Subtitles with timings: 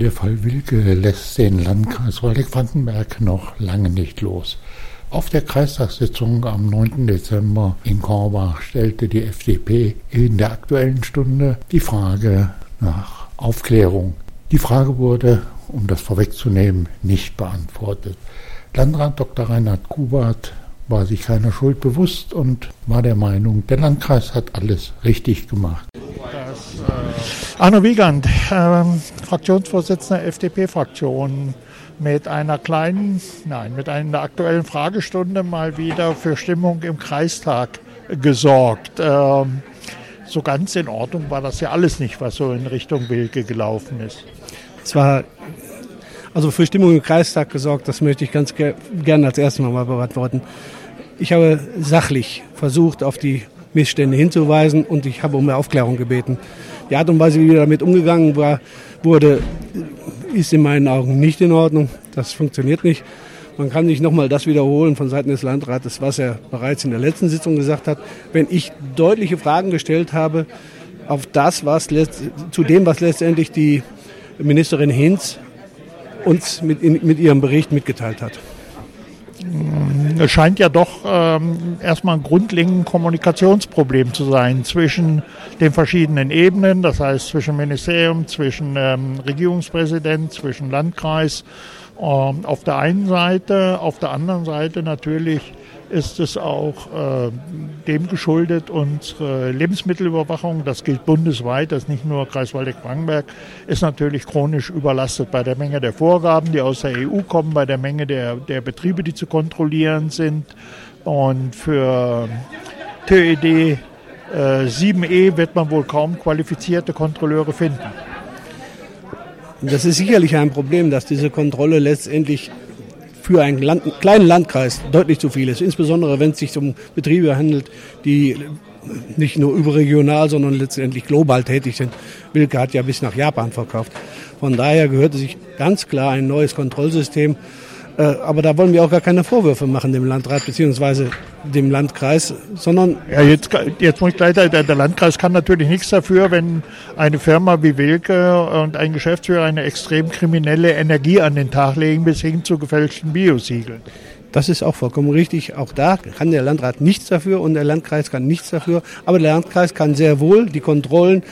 [0.00, 4.56] Der Fall Wilke lässt den Landkreis Waldeck-Frankenberg noch lange nicht los.
[5.10, 7.06] Auf der Kreistagssitzung am 9.
[7.06, 12.48] Dezember in Korbach stellte die FDP in der Aktuellen Stunde die Frage
[12.80, 14.14] nach Aufklärung.
[14.50, 18.16] Die Frage wurde, um das vorwegzunehmen, nicht beantwortet.
[18.72, 19.50] Landrat Dr.
[19.50, 20.54] Reinhard Kubert
[20.90, 25.86] war sich keiner Schuld bewusst und war der Meinung, der Landkreis hat alles richtig gemacht.
[25.94, 28.84] Äh Arno Wiegand, äh,
[29.26, 31.54] Fraktionsvorsitzender FDP-Fraktion,
[32.00, 38.92] mit einer kleinen, nein, mit einer aktuellen Fragestunde mal wieder für Stimmung im Kreistag gesorgt.
[38.98, 39.62] Ähm,
[40.26, 44.00] so ganz in Ordnung war das ja alles nicht, was so in Richtung Wilke gelaufen
[44.00, 44.24] ist.
[44.82, 45.24] Es war
[46.32, 49.84] also für Stimmung im Kreistag gesorgt, das möchte ich ganz ger gerne als erstes Mal
[49.84, 50.40] beantworten.
[51.20, 53.42] Ich habe sachlich versucht, auf die
[53.74, 56.38] Missstände hinzuweisen und ich habe um Aufklärung gebeten.
[56.88, 58.60] Die Art und Weise, wie damit umgegangen war,
[59.02, 59.42] wurde,
[60.34, 61.90] ist in meinen Augen nicht in Ordnung.
[62.14, 63.04] Das funktioniert nicht.
[63.58, 67.00] Man kann nicht nochmal das wiederholen von Seiten des Landrates, was er bereits in der
[67.00, 67.98] letzten Sitzung gesagt hat.
[68.32, 70.46] Wenn ich deutliche Fragen gestellt habe
[71.06, 71.88] auf das, was
[72.50, 73.82] zu dem, was letztendlich die
[74.38, 75.38] Ministerin Hinz
[76.24, 78.38] uns mit, in, mit ihrem Bericht mitgeteilt hat.
[80.20, 85.22] Es scheint ja doch ähm, erstmal ein grundlegendes Kommunikationsproblem zu sein zwischen
[85.60, 91.42] den verschiedenen Ebenen, das heißt zwischen Ministerium, zwischen ähm, Regierungspräsident, zwischen Landkreis
[91.98, 95.54] ähm, auf der einen Seite, auf der anderen Seite natürlich
[95.90, 97.30] ist es auch äh,
[97.86, 103.24] dem geschuldet, unsere Lebensmittelüberwachung, das gilt bundesweit, das ist nicht nur Kreis Waldeck-Frankenberg,
[103.66, 107.66] ist natürlich chronisch überlastet bei der Menge der Vorgaben, die aus der EU kommen, bei
[107.66, 110.46] der Menge der, der Betriebe, die zu kontrollieren sind.
[111.04, 112.28] Und für
[113.06, 113.76] TED äh,
[114.32, 117.78] 7e wird man wohl kaum qualifizierte Kontrolleure finden.
[119.62, 122.50] Das ist sicherlich ein Problem, dass diese Kontrolle letztendlich
[123.22, 125.60] für einen Land, kleinen Landkreis deutlich zu viel ist.
[125.60, 127.70] Insbesondere wenn es sich um Betriebe handelt,
[128.04, 128.36] die
[129.16, 131.92] nicht nur überregional, sondern letztendlich global tätig sind.
[132.32, 133.92] Wilke hat ja bis nach Japan verkauft.
[134.38, 137.36] Von daher gehörte sich ganz klar ein neues Kontrollsystem
[138.02, 141.06] aber da wollen wir auch gar keine Vorwürfe machen dem Landrat bzw.
[141.44, 142.96] dem Landkreis, sondern.
[143.10, 146.62] Ja, jetzt, jetzt muss ich gleich, der, der Landkreis kann natürlich nichts dafür, wenn
[146.96, 152.04] eine Firma wie Wilke und ein Geschäftsführer eine extrem kriminelle Energie an den Tag legen,
[152.04, 153.82] bis hin zu gefälschten Biosiegeln.
[154.32, 155.56] Das ist auch vollkommen richtig.
[155.56, 158.82] Auch da kann der Landrat nichts dafür und der Landkreis kann nichts dafür.
[159.04, 161.22] Aber der Landkreis kann sehr wohl die Kontrollen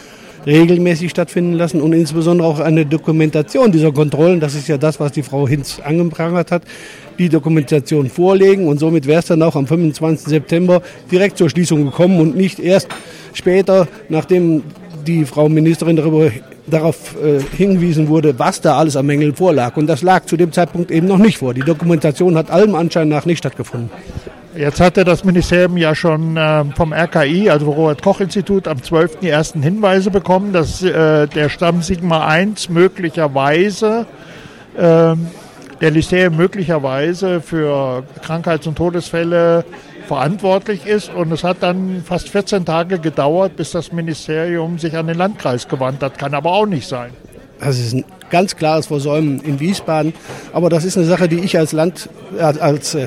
[0.48, 5.12] regelmäßig stattfinden lassen und insbesondere auch eine Dokumentation dieser Kontrollen, das ist ja das, was
[5.12, 6.62] die Frau Hinz angeprangert hat,
[7.18, 10.26] die Dokumentation vorlegen und somit wäre es dann auch am 25.
[10.26, 10.80] September
[11.12, 12.88] direkt zur Schließung gekommen und nicht erst
[13.34, 14.62] später, nachdem
[15.06, 16.30] die Frau Ministerin darüber,
[16.66, 19.76] darauf äh, hingewiesen wurde, was da alles an Mängeln vorlag.
[19.76, 21.54] Und das lag zu dem Zeitpunkt eben noch nicht vor.
[21.54, 23.90] Die Dokumentation hat allem Anschein nach nicht stattgefunden.
[24.58, 29.20] Jetzt hatte das Ministerium ja schon äh, vom RKI, also Robert Koch Institut, am 12.
[29.20, 34.04] die ersten Hinweise bekommen, dass äh, der Stamm Sigma 1 möglicherweise,
[34.76, 39.64] äh, der Lyceum möglicherweise für Krankheits- und Todesfälle
[40.08, 41.14] verantwortlich ist.
[41.14, 45.68] Und es hat dann fast 14 Tage gedauert, bis das Ministerium sich an den Landkreis
[45.68, 46.18] gewandt hat.
[46.18, 47.10] Kann aber auch nicht sein.
[47.60, 50.14] Das ist ein ganz klares Versäumen in Wiesbaden.
[50.52, 53.06] Aber das ist eine Sache, die ich als Land, äh, als äh,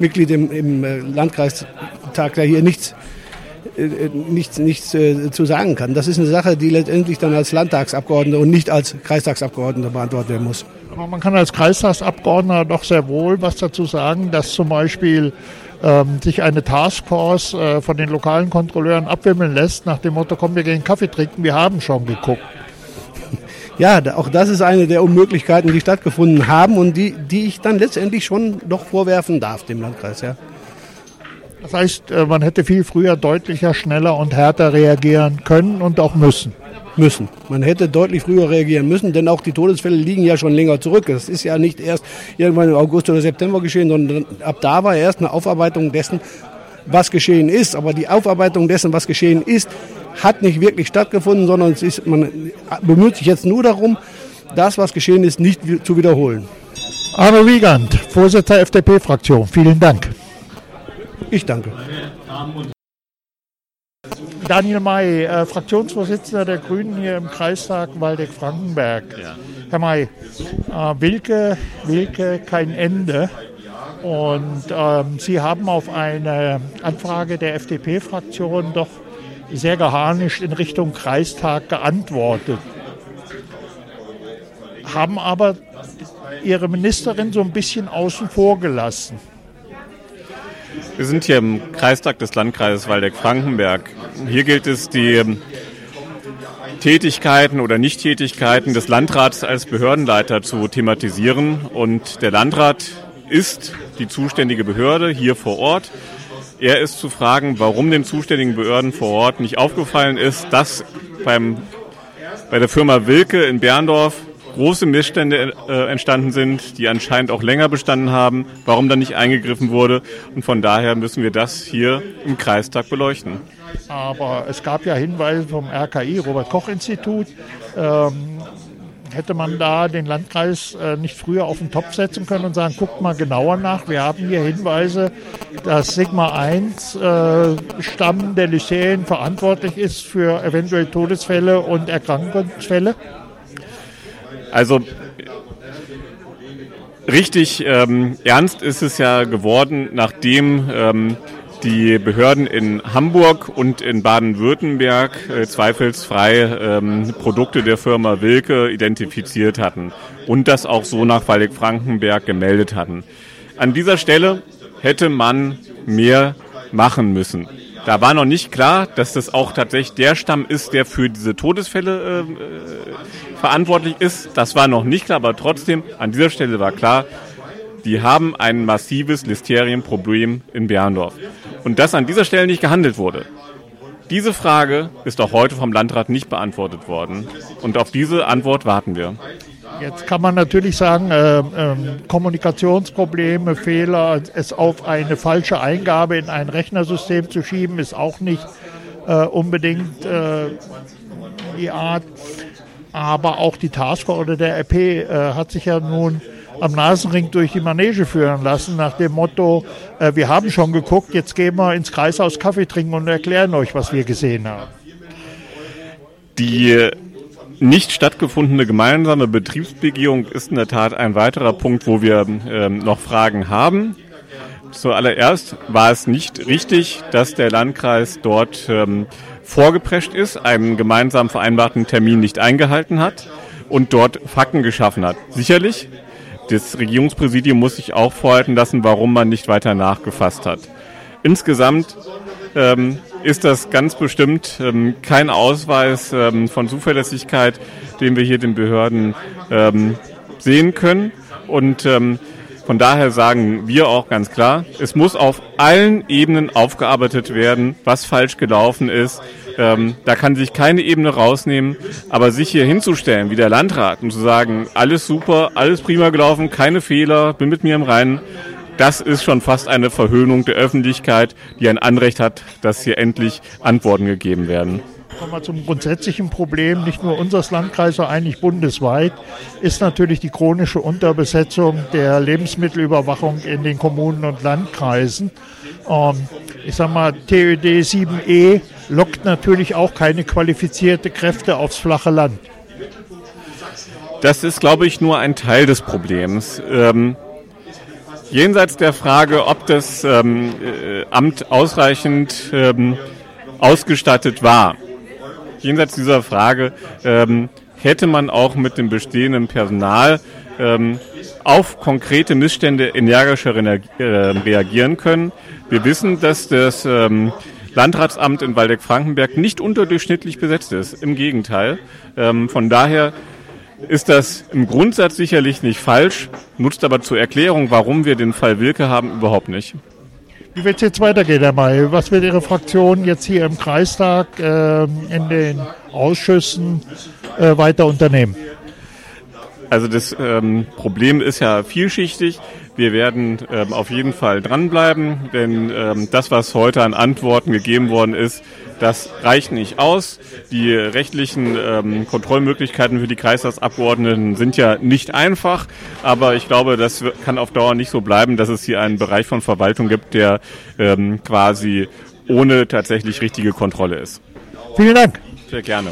[0.00, 2.94] Mitglied im, im äh, Landkreistag da hier nichts
[3.76, 5.94] äh, nichts, nichts äh, zu sagen kann.
[5.94, 10.44] Das ist eine Sache, die letztendlich dann als Landtagsabgeordneter und nicht als Kreistagsabgeordneter beantwortet werden
[10.44, 10.64] muss.
[10.90, 15.32] Aber man kann als Kreistagsabgeordneter doch sehr wohl was dazu sagen, dass zum Beispiel
[15.82, 20.56] ähm, sich eine Taskforce äh, von den lokalen Kontrolleuren abwimmeln lässt, nach dem Motto, komm,
[20.56, 22.42] wir gehen Kaffee trinken, wir haben schon geguckt
[23.80, 27.78] ja, auch das ist eine der Unmöglichkeiten, die stattgefunden haben und die, die ich dann
[27.78, 30.20] letztendlich schon doch vorwerfen darf dem Landkreis.
[30.20, 30.36] Ja.
[31.62, 36.14] Das heißt, äh, man hätte viel früher deutlicher, schneller und härter reagieren können und auch
[36.14, 36.52] müssen.
[36.96, 37.30] Müssen.
[37.48, 41.06] Man hätte deutlich früher reagieren müssen, denn auch die Todesfälle liegen ja schon länger zurück.
[41.06, 42.04] Das ist ja nicht erst
[42.36, 46.20] irgendwann im August oder September geschehen, sondern ab da war erst eine Aufarbeitung dessen,
[46.84, 47.74] was geschehen ist.
[47.74, 49.70] Aber die Aufarbeitung dessen, was geschehen ist,
[50.22, 52.52] hat nicht wirklich stattgefunden, sondern es ist, man
[52.82, 53.96] bemüht sich jetzt nur darum,
[54.54, 56.46] das, was geschehen ist, nicht zu wiederholen.
[57.14, 60.10] Arno Wiegand, Vorsitzender FDP-Fraktion, vielen Dank.
[61.30, 61.72] Ich danke.
[64.48, 69.04] Daniel May, äh, Fraktionsvorsitzender der Grünen hier im Kreistag Waldeck-Frankenberg.
[69.16, 69.36] Ja.
[69.70, 73.30] Herr May, äh, Wilke, Wilke, kein Ende.
[74.02, 78.88] Und ähm, Sie haben auf eine Anfrage der FDP-Fraktion doch
[79.52, 82.58] sehr geharnischt in Richtung Kreistag geantwortet.
[84.94, 85.56] haben aber
[86.42, 89.18] ihre Ministerin so ein bisschen außen vor gelassen.
[90.96, 93.90] Wir sind hier im Kreistag des Landkreises Waldeck-Frankenberg.
[94.28, 95.38] Hier gilt es, die
[96.80, 101.66] Tätigkeiten oder Nichttätigkeiten des Landrats als Behördenleiter zu thematisieren.
[101.72, 102.84] Und der Landrat
[103.28, 105.90] ist die zuständige Behörde hier vor Ort.
[106.60, 110.84] Er ist zu fragen, warum den zuständigen Behörden vor Ort nicht aufgefallen ist, dass
[111.24, 111.56] beim,
[112.50, 114.14] bei der Firma Wilke in Berndorf
[114.54, 119.70] große Missstände äh, entstanden sind, die anscheinend auch länger bestanden haben, warum da nicht eingegriffen
[119.70, 120.02] wurde.
[120.34, 123.40] Und von daher müssen wir das hier im Kreistag beleuchten.
[123.88, 127.28] Aber es gab ja Hinweise vom RKI, Robert Koch Institut.
[127.76, 128.42] Ähm,
[129.12, 132.74] hätte man da den Landkreis äh, nicht früher auf den Topf setzen können und sagen,
[132.78, 133.88] guckt mal genauer nach.
[133.88, 135.12] Wir haben hier Hinweise,
[135.64, 142.94] dass Sigma 1 äh, Stamm der Lycäen verantwortlich ist für eventuell Todesfälle und Erkrankungsfälle.
[144.52, 144.80] Also
[147.10, 151.16] richtig ähm, ernst ist es ja geworden, nachdem ähm,
[151.62, 159.58] die Behörden in Hamburg und in Baden-Württemberg äh, zweifelsfrei ähm, Produkte der Firma Wilke identifiziert
[159.58, 159.92] hatten
[160.26, 163.04] und das auch so nach Waldeck-Frankenberg gemeldet hatten.
[163.56, 164.42] An dieser Stelle
[164.80, 166.34] hätte man mehr
[166.72, 167.48] machen müssen.
[167.86, 171.34] Da war noch nicht klar, dass das auch tatsächlich der Stamm ist, der für diese
[171.34, 174.30] Todesfälle äh, äh, verantwortlich ist.
[174.34, 177.06] Das war noch nicht klar, aber trotzdem, an dieser Stelle war klar,
[177.84, 181.14] die haben ein massives Listerienproblem in Berndorf.
[181.64, 183.26] Und dass an dieser Stelle nicht gehandelt wurde.
[184.10, 187.28] Diese Frage ist auch heute vom Landrat nicht beantwortet worden.
[187.62, 189.14] Und auf diese Antwort warten wir.
[189.80, 191.44] Jetzt kann man natürlich sagen, äh, äh,
[192.08, 198.44] Kommunikationsprobleme, Fehler, es auf eine falsche Eingabe in ein Rechnersystem zu schieben, ist auch nicht
[199.06, 200.48] äh, unbedingt äh,
[201.56, 202.02] die Art.
[202.92, 206.20] Aber auch die Taskforce oder der RP äh, hat sich ja nun
[206.60, 209.64] am Nasenring durch die Manege führen lassen, nach dem Motto,
[209.98, 213.74] äh, wir haben schon geguckt, jetzt gehen wir ins Kreishaus Kaffee trinken und erklären euch,
[213.74, 214.70] was wir gesehen haben.
[216.38, 216.90] Die
[217.58, 222.98] nicht stattgefundene gemeinsame Betriebsbegehung ist in der Tat ein weiterer Punkt, wo wir ähm, noch
[222.98, 223.96] Fragen haben.
[224.70, 229.06] Zuallererst war es nicht richtig, dass der Landkreis dort ähm,
[229.42, 233.28] vorgeprescht ist, einen gemeinsam vereinbarten Termin nicht eingehalten hat
[233.68, 235.16] und dort Fakten geschaffen hat.
[235.30, 235.88] Sicherlich
[236.50, 240.60] das Regierungspräsidium muss sich auch vorhalten lassen, warum man nicht weiter nachgefasst hat.
[241.22, 241.96] Insgesamt
[242.56, 247.60] ähm, ist das ganz bestimmt ähm, kein Ausweis ähm, von Zuverlässigkeit,
[248.00, 249.14] den wir hier den Behörden
[249.50, 249.96] ähm,
[250.38, 251.12] sehen können.
[251.46, 252.18] Und ähm,
[252.66, 258.04] von daher sagen wir auch ganz klar, es muss auf allen Ebenen aufgearbeitet werden, was
[258.04, 259.22] falsch gelaufen ist.
[259.58, 261.76] Ähm, da kann sich keine Ebene rausnehmen,
[262.08, 266.50] aber sich hier hinzustellen wie der Landrat und zu sagen, alles super, alles prima gelaufen,
[266.50, 268.20] keine Fehler, bin mit mir im Reinen,
[268.76, 273.42] das ist schon fast eine Verhöhnung der Öffentlichkeit, die ein Anrecht hat, dass hier endlich
[273.60, 274.80] Antworten gegeben werden
[275.20, 279.12] kommen wir zum grundsätzlichen Problem, nicht nur unseres Landkreises, sondern eigentlich bundesweit,
[279.60, 285.30] ist natürlich die chronische Unterbesetzung der Lebensmittelüberwachung in den Kommunen und Landkreisen.
[285.86, 286.26] Ähm,
[286.64, 292.38] ich sage mal, TÖD 7e lockt natürlich auch keine qualifizierte Kräfte aufs flache Land.
[294.22, 296.62] Das ist, glaube ich, nur ein Teil des Problems.
[296.66, 297.14] Ähm,
[298.30, 302.96] jenseits der Frage, ob das ähm, äh, Amt ausreichend ähm,
[303.58, 304.76] ausgestattet war,
[305.62, 306.72] jenseits dieser Frage
[307.04, 310.20] ähm, hätte man auch mit dem bestehenden Personal
[310.58, 310.98] ähm,
[311.44, 315.32] auf konkrete Missstände energischer äh, reagieren können.
[315.70, 317.32] Wir wissen, dass das ähm,
[317.74, 321.02] Landratsamt in Waldeck-Frankenberg nicht unterdurchschnittlich besetzt ist.
[321.02, 321.78] Im Gegenteil.
[322.16, 323.12] Ähm, von daher
[323.88, 328.60] ist das im Grundsatz sicherlich nicht falsch, nutzt aber zur Erklärung, warum wir den Fall
[328.60, 329.74] Wilke haben, überhaupt nicht.
[330.54, 331.92] Wie wird es jetzt weitergehen, Herr May?
[331.92, 335.60] Was wird Ihre Fraktion jetzt hier im Kreistag äh, in den
[335.92, 336.82] Ausschüssen
[337.38, 338.34] äh, weiter unternehmen?
[339.70, 342.40] Also das ähm, Problem ist ja vielschichtig.
[342.80, 347.90] Wir werden ähm, auf jeden Fall dranbleiben, denn ähm, das, was heute an Antworten gegeben
[347.90, 348.42] worden ist,
[348.78, 350.18] das reicht nicht aus.
[350.50, 355.66] Die rechtlichen ähm, Kontrollmöglichkeiten für die Kreistagsabgeordneten sind ja nicht einfach,
[356.02, 359.26] aber ich glaube, das kann auf Dauer nicht so bleiben, dass es hier einen Bereich
[359.26, 360.40] von Verwaltung gibt, der
[360.78, 361.86] ähm, quasi
[362.28, 364.22] ohne tatsächlich richtige Kontrolle ist.
[364.76, 365.20] Vielen Dank.
[365.50, 365.90] Sehr gerne.